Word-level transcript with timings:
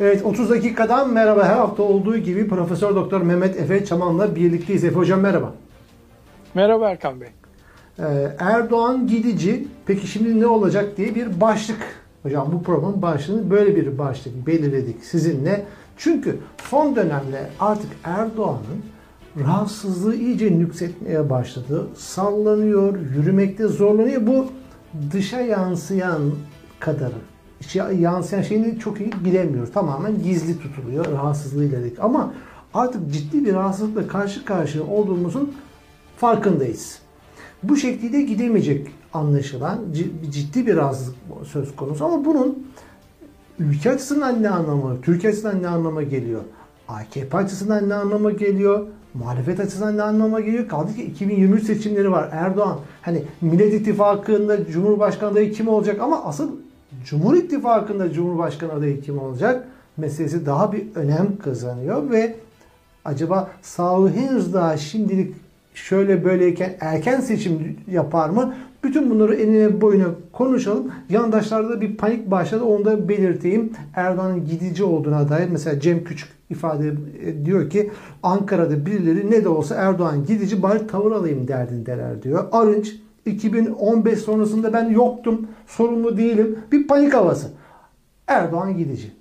Evet 0.00 0.22
30 0.24 0.50
dakikadan 0.50 1.12
merhaba. 1.12 1.44
Her 1.44 1.56
hafta 1.56 1.82
olduğu 1.82 2.16
gibi 2.16 2.48
Profesör 2.48 2.94
Doktor 2.94 3.20
Mehmet 3.20 3.56
Efe 3.56 3.84
Çaman'la 3.84 4.36
birlikteyiz. 4.36 4.84
Efe 4.84 4.96
Hocam 4.96 5.20
merhaba. 5.20 5.52
Merhaba 6.54 6.90
Erkan 6.90 7.20
Bey. 7.20 7.28
Ee, 7.98 8.02
Erdoğan 8.38 9.06
gidici. 9.06 9.68
Peki 9.86 10.06
şimdi 10.06 10.40
ne 10.40 10.46
olacak 10.46 10.96
diye 10.96 11.14
bir 11.14 11.40
başlık. 11.40 11.78
Hocam 12.22 12.48
bu 12.52 12.62
programın 12.62 13.02
başlığını 13.02 13.50
böyle 13.50 13.76
bir 13.76 13.98
başlık 13.98 14.46
belirledik 14.46 15.04
sizinle. 15.04 15.64
Çünkü 15.96 16.38
son 16.70 16.96
dönemde 16.96 17.50
artık 17.60 17.90
Erdoğan'ın 18.04 18.82
rahatsızlığı 19.44 20.14
iyice 20.16 20.58
nüksetmeye 20.58 21.30
başladı. 21.30 21.86
Sallanıyor, 21.96 22.98
yürümekte 23.16 23.66
zorlanıyor. 23.66 24.26
Bu 24.26 24.46
dışa 25.12 25.40
yansıyan 25.40 26.22
kadarı. 26.80 27.35
İçe 27.60 27.78
yansıyan 27.98 28.42
şeyini 28.42 28.78
çok 28.78 29.00
iyi 29.00 29.12
bilemiyoruz. 29.24 29.72
Tamamen 29.72 30.22
gizli 30.22 30.58
tutuluyor 30.58 31.12
rahatsızlığıyla 31.12 31.80
dedik. 31.80 32.00
Ama 32.00 32.34
artık 32.74 33.12
ciddi 33.12 33.44
bir 33.44 33.54
rahatsızlıkla 33.54 34.08
karşı 34.08 34.44
karşıya 34.44 34.84
olduğumuzun 34.84 35.52
farkındayız. 36.16 36.98
Bu 37.62 37.76
şekilde 37.76 38.22
gidemeyecek 38.22 38.88
anlaşılan 39.12 39.78
ciddi 40.30 40.66
bir 40.66 40.76
rahatsızlık 40.76 41.16
söz 41.52 41.76
konusu 41.76 42.04
ama 42.04 42.24
bunun 42.24 42.66
ülke 43.58 43.90
açısından 43.90 44.42
ne 44.42 44.48
anlamı, 44.48 45.00
Türkiye 45.02 45.32
açısından 45.32 45.62
ne 45.62 45.68
anlama 45.68 46.02
geliyor? 46.02 46.40
AKP 46.88 47.36
açısından 47.36 47.88
ne 47.88 47.94
anlama 47.94 48.30
geliyor? 48.30 48.86
Muhalefet 49.14 49.60
açısından 49.60 49.96
ne 49.96 50.02
anlama 50.02 50.40
geliyor? 50.40 50.68
Kaldı 50.68 50.94
ki 50.94 51.02
2023 51.04 51.64
seçimleri 51.64 52.12
var. 52.12 52.28
Erdoğan 52.32 52.78
hani 53.02 53.22
Millet 53.40 53.74
İttifakı'nda 53.74 54.66
Cumhurbaşkanı 54.66 55.30
adayı 55.30 55.52
kim 55.52 55.68
olacak 55.68 56.00
ama 56.00 56.24
asıl 56.24 56.50
Cumhur 57.04 57.36
İttifakı'nda 57.36 58.12
Cumhurbaşkanı 58.12 58.72
adayı 58.72 59.00
kim 59.00 59.18
olacak 59.18 59.68
meselesi 59.96 60.46
daha 60.46 60.72
bir 60.72 60.82
önem 60.94 61.36
kazanıyor 61.44 62.10
ve 62.10 62.36
acaba 63.04 63.50
sağlığı 63.62 64.10
henüz 64.10 64.54
daha 64.54 64.76
şimdilik 64.76 65.34
şöyle 65.74 66.24
böyleyken 66.24 66.76
erken 66.80 67.20
seçim 67.20 67.76
yapar 67.90 68.28
mı? 68.28 68.54
Bütün 68.84 69.10
bunları 69.10 69.34
enine 69.34 69.80
boyuna 69.80 70.06
konuşalım. 70.32 70.92
Yandaşlarda 71.10 71.80
bir 71.80 71.96
panik 71.96 72.30
başladı. 72.30 72.64
Onu 72.64 72.84
da 72.84 73.08
belirteyim. 73.08 73.72
Erdoğan'ın 73.94 74.44
gidici 74.44 74.84
olduğuna 74.84 75.28
dair 75.28 75.48
mesela 75.48 75.80
Cem 75.80 76.04
Küçük 76.04 76.28
ifade 76.50 76.92
diyor 77.44 77.70
ki 77.70 77.90
Ankara'da 78.22 78.86
birileri 78.86 79.30
ne 79.30 79.44
de 79.44 79.48
olsa 79.48 79.74
Erdoğan 79.74 80.26
gidici 80.26 80.62
bari 80.62 80.86
tavır 80.86 81.12
alayım 81.12 81.48
derdindeler 81.48 82.22
diyor. 82.22 82.44
Arınç 82.52 82.96
2015 83.26 84.18
sonrasında 84.18 84.72
ben 84.72 84.90
yoktum, 84.90 85.46
sorumlu 85.66 86.16
değilim. 86.16 86.58
Bir 86.72 86.86
panik 86.86 87.14
havası. 87.14 87.48
Erdoğan 88.26 88.76
gidici. 88.76 89.12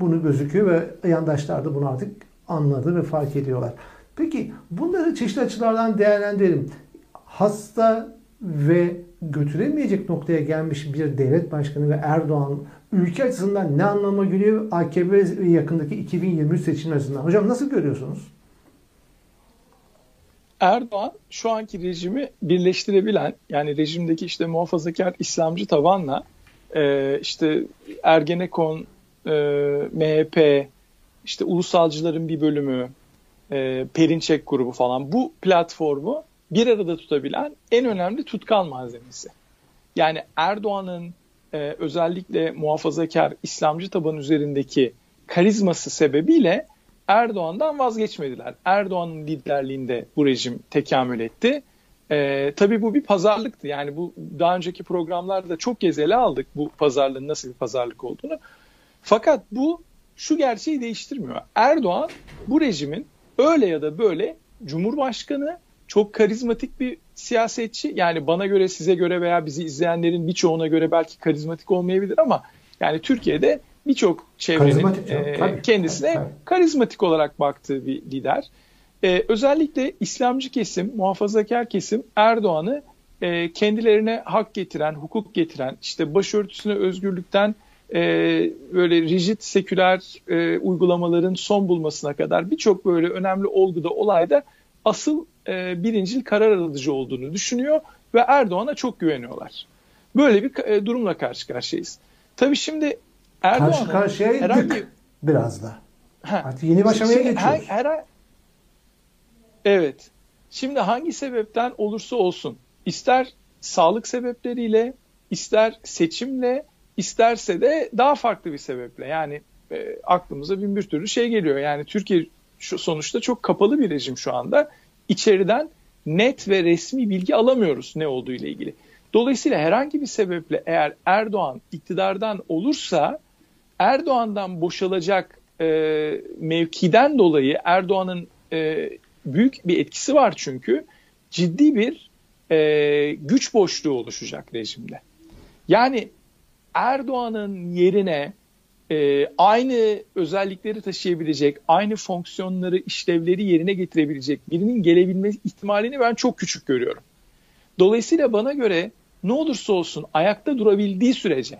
Bunu 0.00 0.22
gözüküyor 0.22 0.66
ve 0.66 1.08
yandaşlar 1.08 1.64
da 1.64 1.74
bunu 1.74 1.88
artık 1.88 2.10
anladı 2.48 2.96
ve 2.96 3.02
fark 3.02 3.36
ediyorlar. 3.36 3.74
Peki 4.16 4.52
bunları 4.70 5.14
çeşitli 5.14 5.40
açılardan 5.40 5.98
değerlendirelim. 5.98 6.70
Hasta 7.12 8.18
ve 8.42 8.96
götüremeyecek 9.22 10.08
noktaya 10.08 10.40
gelmiş 10.40 10.94
bir 10.94 11.18
devlet 11.18 11.52
başkanı 11.52 11.88
ve 11.88 12.00
Erdoğan 12.02 12.58
ülke 12.92 13.24
açısından 13.24 13.78
ne 13.78 13.84
anlama 13.84 14.24
geliyor 14.24 14.68
AKP 14.70 15.24
yakındaki 15.44 15.94
2023 15.96 16.60
seçim 16.60 16.92
açısından? 16.92 17.24
Hocam 17.24 17.48
nasıl 17.48 17.70
görüyorsunuz? 17.70 18.37
Erdoğan 20.60 21.12
şu 21.30 21.50
anki 21.50 21.82
rejimi 21.82 22.28
birleştirebilen 22.42 23.34
yani 23.48 23.76
rejimdeki 23.76 24.26
işte 24.26 24.46
muhafazakar 24.46 25.14
İslamcı 25.18 25.66
tavanla 25.66 26.22
e, 26.74 27.18
işte 27.20 27.64
Ergenekon, 28.02 28.86
e, 29.26 29.30
MHP, 29.92 30.66
işte 31.24 31.44
ulusalcıların 31.44 32.28
bir 32.28 32.40
bölümü, 32.40 32.90
e, 33.52 33.86
Perinçek 33.94 34.42
grubu 34.46 34.72
falan 34.72 35.12
bu 35.12 35.32
platformu 35.42 36.24
bir 36.50 36.66
arada 36.66 36.96
tutabilen 36.96 37.56
en 37.72 37.84
önemli 37.84 38.24
tutkal 38.24 38.64
malzemesi. 38.64 39.28
Yani 39.96 40.22
Erdoğan'ın 40.36 41.14
e, 41.54 41.58
özellikle 41.78 42.50
muhafazakar 42.50 43.34
İslamcı 43.42 43.90
taban 43.90 44.16
üzerindeki 44.16 44.92
karizması 45.26 45.90
sebebiyle 45.90 46.66
Erdoğan'dan 47.08 47.78
vazgeçmediler. 47.78 48.54
Erdoğan'ın 48.64 49.26
liderliğinde 49.26 50.04
bu 50.16 50.26
rejim 50.26 50.58
tekamül 50.70 51.20
etti. 51.20 51.62
Ee, 52.10 52.52
tabii 52.56 52.82
bu 52.82 52.94
bir 52.94 53.02
pazarlıktı. 53.02 53.66
Yani 53.66 53.96
bu 53.96 54.14
daha 54.38 54.56
önceki 54.56 54.82
programlarda 54.82 55.56
çok 55.56 55.80
kez 55.80 55.98
aldık 55.98 56.46
bu 56.56 56.70
pazarlığın 56.78 57.28
nasıl 57.28 57.48
bir 57.48 57.54
pazarlık 57.54 58.04
olduğunu. 58.04 58.38
Fakat 59.02 59.44
bu 59.52 59.82
şu 60.16 60.36
gerçeği 60.36 60.80
değiştirmiyor. 60.80 61.40
Erdoğan 61.54 62.10
bu 62.46 62.60
rejimin 62.60 63.06
öyle 63.38 63.66
ya 63.66 63.82
da 63.82 63.98
böyle 63.98 64.36
Cumhurbaşkanı 64.64 65.58
çok 65.86 66.12
karizmatik 66.12 66.80
bir 66.80 66.98
siyasetçi. 67.14 67.92
Yani 67.94 68.26
bana 68.26 68.46
göre, 68.46 68.68
size 68.68 68.94
göre 68.94 69.20
veya 69.20 69.46
bizi 69.46 69.64
izleyenlerin 69.64 70.26
birçoğuna 70.26 70.66
göre 70.66 70.90
belki 70.90 71.18
karizmatik 71.18 71.70
olmayabilir 71.70 72.18
ama 72.18 72.42
yani 72.80 73.00
Türkiye'de 73.00 73.60
birçok 73.88 74.26
çevrenin 74.38 74.86
e, 75.08 75.62
kendisine 75.62 76.14
tabii, 76.14 76.24
tabii. 76.24 76.34
karizmatik 76.44 77.02
olarak 77.02 77.40
baktığı 77.40 77.86
bir 77.86 78.02
lider. 78.02 78.44
E, 79.04 79.24
özellikle 79.28 79.92
İslamcı 80.00 80.50
kesim, 80.50 80.92
muhafazakar 80.96 81.68
kesim 81.68 82.02
Erdoğan'ı 82.16 82.82
e, 83.22 83.52
kendilerine 83.52 84.22
hak 84.24 84.54
getiren, 84.54 84.92
hukuk 84.92 85.34
getiren, 85.34 85.76
işte 85.82 86.14
başörtüsüne 86.14 86.74
özgürlükten 86.74 87.54
e, 87.94 88.00
böyle 88.72 89.02
rigid 89.02 89.40
seküler 89.40 90.00
e, 90.28 90.58
uygulamaların 90.58 91.34
son 91.34 91.68
bulmasına 91.68 92.12
kadar 92.12 92.50
birçok 92.50 92.84
böyle 92.84 93.08
önemli 93.08 93.46
olguda 93.46 93.90
olayda 93.90 94.42
asıl 94.84 95.24
e, 95.48 95.82
birincil 95.82 96.24
karar 96.24 96.52
alıcı 96.52 96.92
olduğunu 96.92 97.32
düşünüyor 97.32 97.80
ve 98.14 98.20
Erdoğan'a 98.20 98.74
çok 98.74 99.00
güveniyorlar. 99.00 99.66
Böyle 100.16 100.42
bir 100.42 100.64
e, 100.64 100.86
durumla 100.86 101.18
karşı 101.18 101.46
karşıyayız. 101.46 101.98
Tabii 102.36 102.56
şimdi 102.56 102.98
Erdoğan'ın 103.42 103.72
karşı 103.72 103.90
karşıyaydık 103.90 104.42
herhangi... 104.42 104.86
biraz 105.22 105.62
da. 105.62 105.78
Ha, 106.22 106.42
Artık 106.44 106.62
yeni 106.62 106.84
başlamaya 106.84 107.22
geçiyoruz. 107.22 107.68
Her, 107.68 107.84
her, 107.84 108.04
evet. 109.64 110.10
Şimdi 110.50 110.80
hangi 110.80 111.12
sebepten 111.12 111.72
olursa 111.78 112.16
olsun 112.16 112.58
ister 112.86 113.32
sağlık 113.60 114.08
sebepleriyle 114.08 114.94
ister 115.30 115.78
seçimle 115.84 116.64
isterse 116.96 117.60
de 117.60 117.90
daha 117.96 118.14
farklı 118.14 118.52
bir 118.52 118.58
sebeple 118.58 119.06
yani 119.06 119.40
e, 119.72 119.98
aklımıza 120.04 120.62
bin 120.62 120.76
bir 120.76 120.82
türlü 120.82 121.08
şey 121.08 121.28
geliyor. 121.28 121.58
Yani 121.58 121.84
Türkiye 121.84 122.26
şu 122.58 122.78
sonuçta 122.78 123.20
çok 123.20 123.42
kapalı 123.42 123.78
bir 123.78 123.90
rejim 123.90 124.18
şu 124.18 124.34
anda. 124.34 124.70
İçeriden 125.08 125.68
net 126.06 126.48
ve 126.48 126.64
resmi 126.64 127.10
bilgi 127.10 127.34
alamıyoruz 127.34 127.92
ne 127.96 128.06
olduğu 128.06 128.32
ile 128.32 128.48
ilgili. 128.48 128.74
Dolayısıyla 129.14 129.58
herhangi 129.58 130.00
bir 130.00 130.06
sebeple 130.06 130.62
eğer 130.66 130.94
Erdoğan 131.06 131.60
iktidardan 131.72 132.42
olursa 132.48 133.18
Erdoğan'dan 133.78 134.60
boşalacak 134.60 135.38
e, 135.60 136.20
mevkiden 136.38 137.18
dolayı 137.18 137.58
Erdoğan'ın 137.64 138.28
e, 138.52 138.90
büyük 139.26 139.68
bir 139.68 139.78
etkisi 139.78 140.14
var 140.14 140.34
çünkü 140.36 140.84
ciddi 141.30 141.74
bir 141.74 142.10
e, 142.50 143.14
güç 143.14 143.54
boşluğu 143.54 143.92
oluşacak 143.92 144.54
rejimde. 144.54 145.00
Yani 145.68 146.08
Erdoğan'ın 146.74 147.74
yerine 147.74 148.32
e, 148.90 149.26
aynı 149.38 150.02
özellikleri 150.14 150.80
taşıyabilecek, 150.80 151.56
aynı 151.68 151.96
fonksiyonları, 151.96 152.78
işlevleri 152.78 153.44
yerine 153.44 153.72
getirebilecek 153.72 154.50
birinin 154.50 154.82
gelebilme 154.82 155.30
ihtimalini 155.44 156.00
ben 156.00 156.14
çok 156.14 156.38
küçük 156.38 156.66
görüyorum. 156.66 157.02
Dolayısıyla 157.78 158.32
bana 158.32 158.52
göre 158.52 158.90
ne 159.22 159.32
olursa 159.32 159.72
olsun 159.72 160.04
ayakta 160.14 160.58
durabildiği 160.58 161.14
sürece 161.14 161.58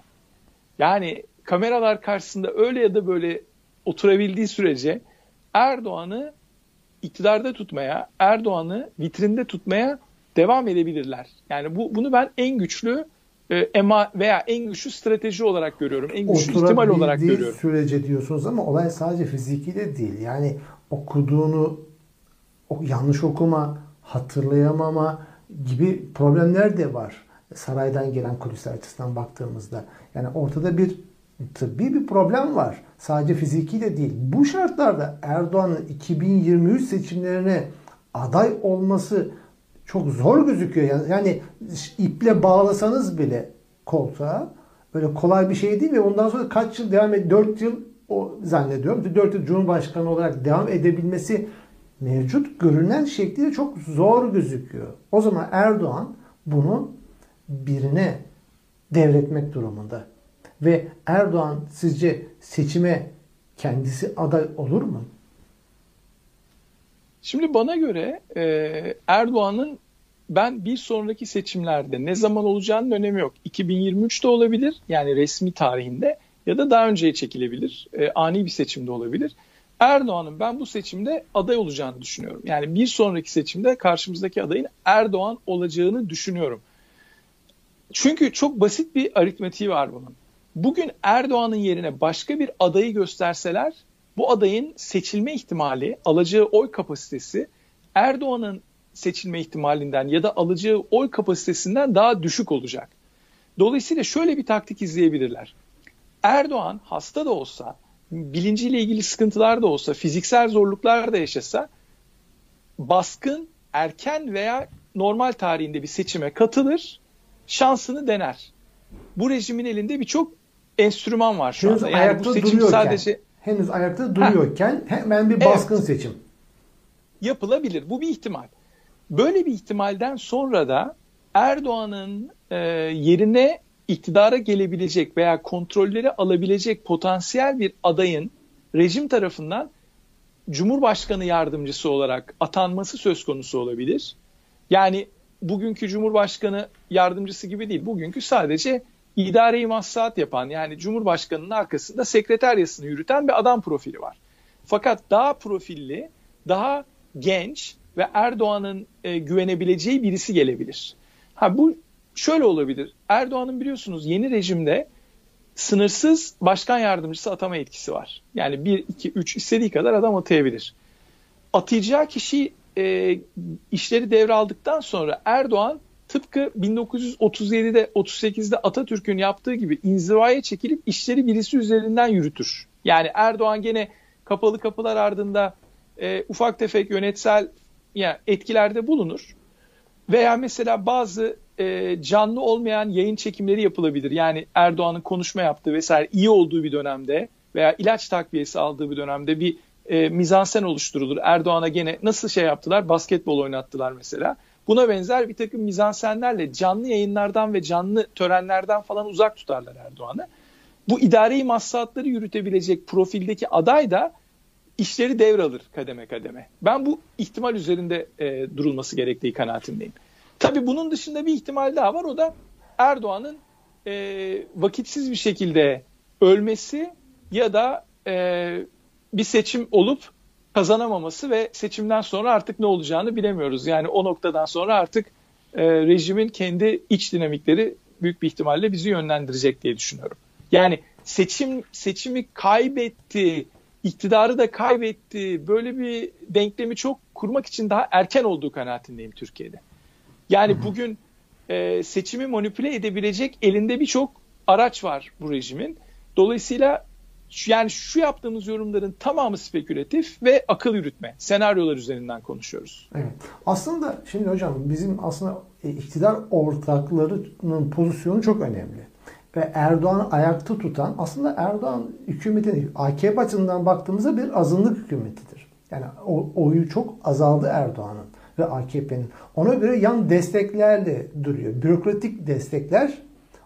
yani 0.79 1.23
kameralar 1.49 2.01
karşısında 2.01 2.53
öyle 2.53 2.81
ya 2.81 2.95
da 2.95 3.07
böyle 3.07 3.41
oturabildiği 3.85 4.49
sürece 4.49 5.01
Erdoğan'ı 5.55 6.33
iktidarda 7.03 7.53
tutmaya, 7.53 8.09
Erdoğan'ı 8.19 8.91
vitrinde 9.01 9.45
tutmaya 9.45 9.99
devam 10.37 10.69
edebilirler. 10.69 11.27
Yani 11.51 11.77
bu 11.77 11.95
bunu 11.95 12.13
ben 12.13 12.31
en 12.39 12.59
güçlü 12.59 13.05
e, 13.51 13.59
ema 13.59 14.13
veya 14.15 14.45
en 14.47 14.67
güçlü 14.67 14.91
strateji 14.91 15.45
olarak 15.45 15.79
görüyorum. 15.79 16.11
En 16.15 16.27
güçlü 16.27 16.53
ihtimal 16.53 16.89
olarak 16.89 17.21
görüyorum. 17.21 17.55
sürece 17.61 18.05
diyorsunuz 18.05 18.47
ama 18.47 18.65
olay 18.65 18.91
sadece 18.91 19.25
fiziki 19.25 19.75
de 19.75 19.97
değil. 19.97 20.21
Yani 20.21 20.57
okuduğunu 20.91 21.81
yanlış 22.81 23.25
okuma, 23.25 23.79
hatırlayamama 24.03 25.27
gibi 25.67 26.13
problemler 26.15 26.77
de 26.77 26.95
var. 26.95 27.17
Saraydan 27.55 28.13
gelen 28.13 28.39
kulisler 28.39 28.73
açısından 28.73 29.17
baktığımızda. 29.17 29.85
Yani 30.15 30.29
ortada 30.35 30.79
bir 30.79 31.08
tıbbi 31.55 31.95
bir 31.95 32.07
problem 32.07 32.57
var. 32.57 32.83
Sadece 32.99 33.35
fiziki 33.35 33.81
de 33.81 33.97
değil. 33.97 34.13
Bu 34.17 34.45
şartlarda 34.45 35.19
Erdoğan'ın 35.23 35.87
2023 35.89 36.83
seçimlerine 36.83 37.65
aday 38.15 38.53
olması 38.63 39.31
çok 39.85 40.09
zor 40.09 40.47
gözüküyor. 40.47 41.07
Yani, 41.07 41.41
iple 41.99 42.43
bağlasanız 42.43 43.19
bile 43.19 43.51
koltuğa 43.87 44.53
böyle 44.95 45.15
kolay 45.15 45.51
bir 45.51 45.55
şey 45.55 45.81
değil 45.81 45.93
ve 45.93 46.01
ondan 46.01 46.29
sonra 46.29 46.49
kaç 46.49 46.79
yıl 46.79 46.93
devam 46.93 47.15
et 47.15 47.31
4 47.31 47.61
yıl 47.61 47.73
o 48.09 48.39
zannediyorum. 48.43 49.15
Dört 49.15 49.35
yıl 49.35 49.47
Cumhurbaşkanı 49.47 50.11
olarak 50.11 50.45
devam 50.45 50.69
edebilmesi 50.69 51.49
mevcut 52.01 52.61
görünen 52.61 53.05
şekliyle 53.05 53.53
çok 53.53 53.79
zor 53.79 54.33
gözüküyor. 54.33 54.87
O 55.13 55.21
zaman 55.21 55.49
Erdoğan 55.53 56.17
bunu 56.47 56.91
birine 57.49 58.19
devretmek 58.91 59.55
durumunda. 59.55 60.07
Ve 60.63 60.89
Erdoğan 61.07 61.65
sizce 61.73 62.27
seçime 62.41 63.11
kendisi 63.57 64.13
aday 64.17 64.45
olur 64.57 64.83
mu? 64.83 65.05
Şimdi 67.23 67.55
bana 67.55 67.77
göre 67.77 68.21
e, 68.37 68.95
Erdoğan'ın 69.07 69.79
ben 70.31 70.65
bir 70.65 70.77
sonraki 70.77 71.27
seçimlerde 71.27 72.05
ne 72.05 72.15
zaman 72.15 72.45
olacağının 72.45 72.91
önemi 72.91 73.21
yok. 73.21 73.35
2023'te 73.51 74.29
olabilir 74.29 74.75
yani 74.89 75.17
resmi 75.17 75.53
tarihinde 75.53 76.19
ya 76.47 76.59
da 76.59 76.71
daha 76.71 76.89
önceye 76.89 77.15
çekilebilir. 77.15 77.89
E, 77.93 78.11
ani 78.11 78.45
bir 78.45 78.51
seçimde 78.51 78.91
olabilir. 78.91 79.33
Erdoğan'ın 79.81 80.41
ben 80.41 80.61
bu 80.61 80.67
seçimde 80.67 81.25
aday 81.35 81.57
olacağını 81.57 82.03
düşünüyorum. 82.03 82.43
Yani 82.45 82.75
bir 82.75 82.87
sonraki 82.87 83.33
seçimde 83.33 83.77
karşımızdaki 83.79 84.43
adayın 84.43 84.67
Erdoğan 84.85 85.39
olacağını 85.47 86.11
düşünüyorum. 86.11 86.61
Çünkü 87.93 88.33
çok 88.33 88.61
basit 88.61 88.95
bir 88.95 89.21
aritmetiği 89.21 89.71
var 89.71 89.93
bunun. 89.93 90.15
Bugün 90.65 90.93
Erdoğan'ın 91.03 91.57
yerine 91.57 92.01
başka 92.01 92.39
bir 92.39 92.51
adayı 92.61 92.95
gösterseler 92.95 93.73
bu 94.17 94.31
adayın 94.31 94.75
seçilme 94.77 95.35
ihtimali, 95.35 95.99
alacağı 96.05 96.45
oy 96.45 96.71
kapasitesi 96.71 97.49
Erdoğan'ın 97.95 98.63
seçilme 98.95 99.41
ihtimalinden 99.41 100.09
ya 100.09 100.23
da 100.23 100.37
alacağı 100.37 100.85
oy 100.91 101.11
kapasitesinden 101.11 101.95
daha 101.95 102.23
düşük 102.23 102.53
olacak. 102.53 102.89
Dolayısıyla 103.59 104.05
şöyle 104.05 104.37
bir 104.37 104.47
taktik 104.47 104.83
izleyebilirler. 104.83 105.55
Erdoğan 106.23 106.81
hasta 106.85 107.27
da 107.27 107.31
olsa, 107.31 107.77
bilinciyle 108.11 108.81
ilgili 108.81 109.03
sıkıntılar 109.03 109.63
da 109.63 109.67
olsa, 109.67 109.95
fiziksel 109.95 110.49
zorluklar 110.49 111.13
da 111.13 111.19
yaşasa 111.19 111.69
baskın, 112.79 113.49
erken 113.73 114.35
veya 114.35 114.69
normal 114.95 115.33
tarihinde 115.33 115.83
bir 115.83 115.89
seçime 115.89 116.33
katılır, 116.33 117.01
şansını 117.47 118.07
dener. 118.07 118.53
Bu 119.17 119.31
rejimin 119.31 119.65
elinde 119.65 120.01
birçok 120.01 120.38
enstrüman 120.79 121.39
var 121.39 121.53
şu 121.53 121.71
henüz 121.71 121.83
anda. 121.83 121.99
Yani 121.99 122.25
bu 122.25 122.33
seçim 122.33 122.51
duruyorken, 122.51 122.71
sadece 122.71 123.21
henüz 123.41 123.71
ayakta 123.71 124.17
duruyorken 124.17 124.85
ha. 124.89 124.97
hemen 124.97 125.31
bir 125.31 125.45
baskın 125.45 125.77
evet. 125.77 125.85
seçim 125.85 126.13
yapılabilir. 127.21 127.91
Bu 127.91 128.01
bir 128.01 128.09
ihtimal. 128.09 128.47
Böyle 129.11 129.47
bir 129.47 129.53
ihtimalden 129.53 130.17
sonra 130.17 130.69
da 130.69 130.97
Erdoğan'ın 131.35 132.31
e, 132.51 132.57
yerine 132.95 133.59
iktidara 133.89 134.37
gelebilecek 134.37 135.17
veya 135.17 135.43
kontrolleri 135.43 136.11
alabilecek 136.11 136.85
potansiyel 136.85 137.59
bir 137.59 137.73
adayın 137.83 138.31
rejim 138.75 139.09
tarafından 139.09 139.71
Cumhurbaşkanı 140.51 141.25
yardımcısı 141.25 141.91
olarak 141.91 142.35
atanması 142.41 142.97
söz 142.97 143.25
konusu 143.25 143.59
olabilir. 143.59 144.17
Yani 144.71 145.09
bugünkü 145.43 145.89
Cumhurbaşkanı 145.89 146.69
yardımcısı 146.91 147.47
gibi 147.47 147.69
değil. 147.69 147.87
Bugünkü 147.87 148.21
sadece 148.21 148.83
idare-i 149.19 149.67
maslahat 149.67 150.19
yapan 150.19 150.49
yani 150.49 150.79
Cumhurbaşkanı'nın 150.79 151.51
arkasında 151.51 152.05
sekreteryasını 152.05 152.87
yürüten 152.87 153.29
bir 153.29 153.39
adam 153.39 153.61
profili 153.61 154.01
var. 154.01 154.17
Fakat 154.65 155.03
daha 155.11 155.33
profilli, 155.33 156.11
daha 156.49 156.85
genç 157.19 157.77
ve 157.97 158.09
Erdoğan'ın 158.15 158.87
e, 159.05 159.19
güvenebileceği 159.19 160.03
birisi 160.03 160.35
gelebilir. 160.35 160.95
Ha 161.35 161.59
bu 161.59 161.75
şöyle 162.15 162.45
olabilir. 162.45 162.93
Erdoğan'ın 163.09 163.61
biliyorsunuz 163.61 164.07
yeni 164.07 164.31
rejimde 164.31 164.89
sınırsız 165.55 166.35
başkan 166.41 166.79
yardımcısı 166.79 167.31
atama 167.31 167.57
etkisi 167.57 167.93
var. 167.93 168.23
Yani 168.35 168.65
1, 168.65 168.85
2, 168.89 169.11
3 169.11 169.37
istediği 169.37 169.71
kadar 169.71 169.95
adam 169.95 170.17
atayabilir. 170.17 170.75
Atayacağı 171.53 172.07
kişi 172.07 172.53
e, 172.79 173.19
işleri 173.73 174.11
devraldıktan 174.11 174.81
sonra 174.81 175.23
Erdoğan 175.25 175.81
tıpkı 176.09 176.41
1937'de 176.61 177.91
38'de 177.95 178.57
Atatürk'ün 178.57 179.19
yaptığı 179.19 179.55
gibi 179.55 179.79
inzivaya 179.83 180.43
çekilip 180.43 180.83
işleri 180.87 181.27
birisi 181.27 181.59
üzerinden 181.59 182.09
yürütür. 182.09 182.67
Yani 182.85 183.11
Erdoğan 183.15 183.63
gene 183.63 183.89
kapalı 184.25 184.59
kapılar 184.59 184.97
ardında 184.97 185.55
e, 186.01 186.25
ufak 186.29 186.59
tefek 186.59 186.91
yönetsel 186.91 187.49
yani 187.95 188.17
etkilerde 188.27 188.87
bulunur. 188.87 189.37
Veya 190.11 190.37
mesela 190.37 190.87
bazı 190.87 191.37
e, 191.59 191.97
canlı 192.03 192.41
olmayan 192.41 192.89
yayın 192.89 193.17
çekimleri 193.17 193.63
yapılabilir. 193.63 194.11
Yani 194.11 194.47
Erdoğan'ın 194.55 195.01
konuşma 195.01 195.43
yaptığı 195.43 195.73
vesaire 195.73 196.09
iyi 196.13 196.31
olduğu 196.31 196.65
bir 196.65 196.73
dönemde 196.73 197.29
veya 197.55 197.75
ilaç 197.79 198.09
takviyesi 198.09 198.59
aldığı 198.59 198.91
bir 198.91 198.97
dönemde 198.97 199.41
bir 199.41 199.57
e, 199.87 200.09
mizansen 200.09 200.63
oluşturulur. 200.63 201.17
Erdoğan'a 201.23 201.69
gene 201.69 201.99
nasıl 202.03 202.29
şey 202.29 202.45
yaptılar? 202.45 202.89
Basketbol 202.89 203.39
oynattılar 203.39 203.93
mesela. 203.93 204.37
Buna 204.69 204.89
benzer 204.89 205.29
bir 205.29 205.35
takım 205.35 205.61
mizansenlerle 205.61 206.53
canlı 206.53 206.89
yayınlardan 206.89 207.55
ve 207.55 207.63
canlı 207.63 208.07
törenlerden 208.15 208.83
falan 208.83 209.07
uzak 209.07 209.37
tutarlar 209.37 209.77
Erdoğan'ı. 209.77 210.27
Bu 210.89 211.01
idari 211.01 211.45
maslahatları 211.45 212.09
yürütebilecek 212.09 212.87
profildeki 212.87 213.49
aday 213.49 213.91
da 213.91 214.13
işleri 214.79 215.19
devralır 215.19 215.63
kademe 215.75 216.07
kademe. 216.07 216.49
Ben 216.63 216.87
bu 216.87 217.01
ihtimal 217.19 217.55
üzerinde 217.55 218.07
e, 218.19 218.57
durulması 218.57 218.97
gerektiği 218.97 219.33
kanaatindeyim. 219.33 219.93
Tabii 220.39 220.67
bunun 220.67 220.91
dışında 220.91 221.27
bir 221.27 221.35
ihtimal 221.35 221.77
daha 221.77 221.95
var. 221.95 222.05
O 222.05 222.17
da 222.17 222.35
Erdoğan'ın 222.79 223.39
e, 223.87 224.47
vakitsiz 224.57 225.11
bir 225.11 225.17
şekilde 225.17 225.83
ölmesi 226.21 226.91
ya 227.33 227.53
da 227.53 227.85
e, 228.07 228.67
bir 229.13 229.25
seçim 229.25 229.69
olup 229.71 230.11
kazanamaması 230.59 231.31
ve 231.31 231.51
seçimden 231.53 232.01
sonra 232.01 232.33
artık 232.33 232.61
ne 232.61 232.67
olacağını 232.67 233.17
bilemiyoruz. 233.17 233.67
Yani 233.67 233.89
o 233.89 234.05
noktadan 234.05 234.45
sonra 234.45 234.75
artık 234.75 235.07
e, 235.55 235.65
rejimin 235.65 236.29
kendi 236.29 236.83
iç 236.91 237.13
dinamikleri 237.13 237.75
büyük 238.03 238.23
bir 238.23 238.27
ihtimalle 238.27 238.73
bizi 238.73 238.91
yönlendirecek 238.91 239.63
diye 239.63 239.77
düşünüyorum. 239.77 240.17
Yani 240.53 240.81
seçim 241.05 241.63
seçimi 241.73 242.27
kaybetti, 242.35 243.47
iktidarı 243.85 244.39
da 244.39 244.51
kaybetti. 244.51 245.47
Böyle 245.47 245.79
bir 245.79 246.11
denklemi 246.29 246.77
çok 246.77 246.99
kurmak 247.15 247.47
için 247.47 247.71
daha 247.71 247.89
erken 247.91 248.25
olduğu 248.25 248.53
kanaatindeyim 248.53 249.11
Türkiye'de. 249.11 249.61
Yani 250.31 250.63
bugün 250.65 250.99
e, 251.49 251.83
seçimi 251.83 252.27
manipüle 252.27 252.75
edebilecek 252.75 253.39
elinde 253.43 253.81
birçok 253.81 254.11
araç 254.47 254.85
var 254.85 255.11
bu 255.21 255.33
rejimin. 255.33 255.79
Dolayısıyla 256.17 256.88
yani 257.47 257.71
şu 257.71 258.01
yaptığımız 258.01 258.47
yorumların 258.47 258.97
tamamı 259.01 259.39
spekülatif 259.39 260.23
ve 260.23 260.45
akıl 260.49 260.75
yürütme, 260.75 261.15
senaryolar 261.19 261.77
üzerinden 261.77 262.21
konuşuyoruz. 262.21 262.91
Evet. 262.95 263.13
Aslında 263.47 264.03
şimdi 264.11 264.29
hocam 264.29 264.55
bizim 264.65 265.05
aslında 265.05 265.39
e, 265.65 265.71
iktidar 265.71 266.17
ortaklarının 266.31 267.71
pozisyonu 267.71 268.23
çok 268.23 268.41
önemli. 268.41 268.89
Ve 269.37 269.51
Erdoğan'ı 269.55 270.11
ayakta 270.11 270.59
tutan 270.59 270.95
aslında 270.99 271.35
Erdoğan 271.39 271.91
hükümetin 272.07 272.71
AKP 272.75 273.21
açısından 273.21 273.67
baktığımızda 273.67 274.17
bir 274.17 274.41
azınlık 274.41 274.79
hükümetidir. 274.79 275.49
Yani 275.71 275.85
oyu 276.35 276.69
çok 276.69 276.95
azaldı 277.05 277.51
Erdoğan'ın 277.53 278.07
ve 278.39 278.45
AKP'nin. 278.45 279.11
Ona 279.37 279.55
göre 279.55 279.77
yan 279.77 280.11
desteklerle 280.11 281.07
duruyor. 281.25 281.63
Bürokratik 281.63 282.27
destekler 282.27 282.99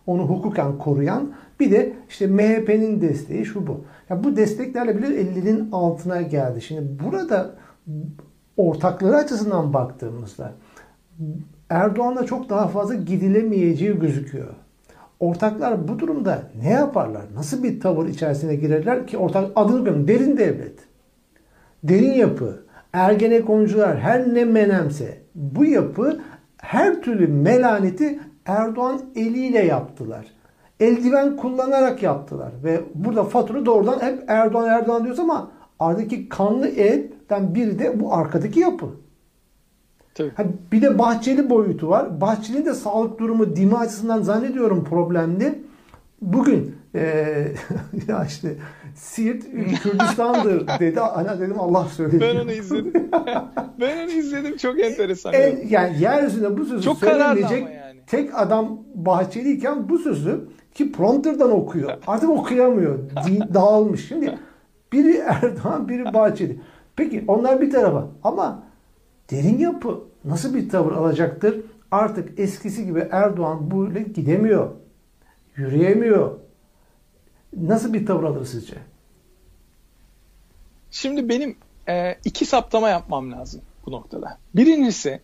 onu 0.06 0.22
hukuken 0.22 0.78
koruyan 0.78 1.32
bir 1.62 1.70
de 1.70 1.92
işte 2.08 2.26
MHP'nin 2.26 3.00
desteği 3.00 3.44
şu 3.44 3.66
bu. 3.66 3.84
Ya 4.10 4.24
bu 4.24 4.36
desteklerle 4.36 4.98
bile 4.98 5.20
ellerin 5.20 5.68
altına 5.72 6.22
geldi. 6.22 6.62
Şimdi 6.62 7.04
burada 7.04 7.54
ortakları 8.56 9.16
açısından 9.16 9.72
baktığımızda 9.72 10.52
Erdoğan'la 11.70 12.26
çok 12.26 12.50
daha 12.50 12.68
fazla 12.68 12.94
gidilemeyeceği 12.94 13.98
gözüküyor. 13.98 14.54
Ortaklar 15.20 15.88
bu 15.88 15.98
durumda 15.98 16.42
ne 16.62 16.70
yaparlar? 16.70 17.22
Nasıl 17.34 17.62
bir 17.62 17.80
tavır 17.80 18.08
içerisine 18.08 18.54
girerler 18.54 19.06
ki 19.06 19.18
ortak 19.18 19.50
adını 19.56 19.76
bilmiyorum. 19.76 20.08
Derin 20.08 20.36
devlet. 20.36 20.78
Derin 21.84 22.12
yapı. 22.12 22.62
Ergenekoncular 22.92 24.00
her 24.00 24.34
ne 24.34 24.44
menemse 24.44 25.18
bu 25.34 25.64
yapı 25.64 26.20
her 26.56 27.02
türlü 27.02 27.26
melaneti 27.26 28.18
Erdoğan 28.46 29.00
eliyle 29.16 29.58
yaptılar. 29.58 30.26
Eldiven 30.80 31.36
kullanarak 31.36 32.02
yaptılar. 32.02 32.52
Ve 32.64 32.80
burada 32.94 33.24
fatura 33.24 33.66
doğrudan 33.66 34.00
hep 34.00 34.24
Erdoğan 34.28 34.68
Erdoğan 34.68 35.04
diyoruz 35.04 35.20
ama 35.20 35.50
aradaki 35.78 36.28
kanlı 36.28 36.68
elden 36.68 37.54
biri 37.54 37.78
de 37.78 38.00
bu 38.00 38.14
arkadaki 38.14 38.60
yapı. 38.60 38.86
Tabii. 40.14 40.30
Ha, 40.34 40.44
bir 40.72 40.82
de 40.82 40.98
Bahçeli 40.98 41.50
boyutu 41.50 41.88
var. 41.88 42.20
Bahçeli'nin 42.20 42.66
de 42.66 42.74
sağlık 42.74 43.18
durumu 43.18 43.56
dimi 43.56 43.76
açısından 43.76 44.22
zannediyorum 44.22 44.84
problemli. 44.84 45.62
Bugün 46.22 46.76
e, 46.94 47.00
ya 48.08 48.24
işte 48.24 48.56
Siirt 48.94 49.44
Kürdistan'dır 49.82 50.66
dedi. 50.80 51.00
Ana 51.00 51.40
dedim 51.40 51.60
Allah 51.60 51.84
söyledi. 51.84 52.20
Ben 52.20 52.36
onu 52.36 52.52
izledim. 52.52 52.92
ben 53.80 54.04
onu 54.04 54.10
izledim. 54.10 54.56
Çok 54.56 54.80
enteresan. 54.80 55.34
E, 55.34 55.64
yani 55.68 56.02
yeryüzünde 56.02 56.58
bu 56.58 56.64
sözü 56.64 56.82
Çok 56.82 56.98
söylemeyecek 56.98 57.62
yani. 57.62 57.81
Tek 58.06 58.38
adam 58.38 58.78
Bahçeliyken 58.94 59.88
bu 59.88 59.98
sözü 59.98 60.48
ki 60.74 60.92
prompterdan 60.92 61.50
okuyor. 61.50 61.98
Artık 62.06 62.30
okuyamıyor. 62.30 62.98
Dağılmış. 63.54 64.08
Şimdi 64.08 64.38
Biri 64.92 65.16
Erdoğan, 65.16 65.88
biri 65.88 66.04
Bahçeli. 66.04 66.60
Peki 66.96 67.24
onlar 67.28 67.60
bir 67.60 67.70
tarafa 67.70 68.08
ama 68.24 68.62
derin 69.30 69.58
yapı 69.58 70.00
nasıl 70.24 70.54
bir 70.54 70.68
tavır 70.68 70.92
alacaktır? 70.92 71.60
Artık 71.90 72.38
eskisi 72.38 72.86
gibi 72.86 73.08
Erdoğan 73.10 73.70
böyle 73.70 74.02
gidemiyor. 74.02 74.70
Yürüyemiyor. 75.56 76.38
Nasıl 77.56 77.92
bir 77.92 78.06
tavır 78.06 78.24
alır 78.24 78.44
sizce? 78.44 78.74
Şimdi 80.90 81.28
benim 81.28 81.56
e, 81.88 82.14
iki 82.24 82.46
saptama 82.46 82.88
yapmam 82.88 83.32
lazım 83.32 83.60
bu 83.86 83.92
noktada. 83.92 84.38
Birincisi 84.54 85.20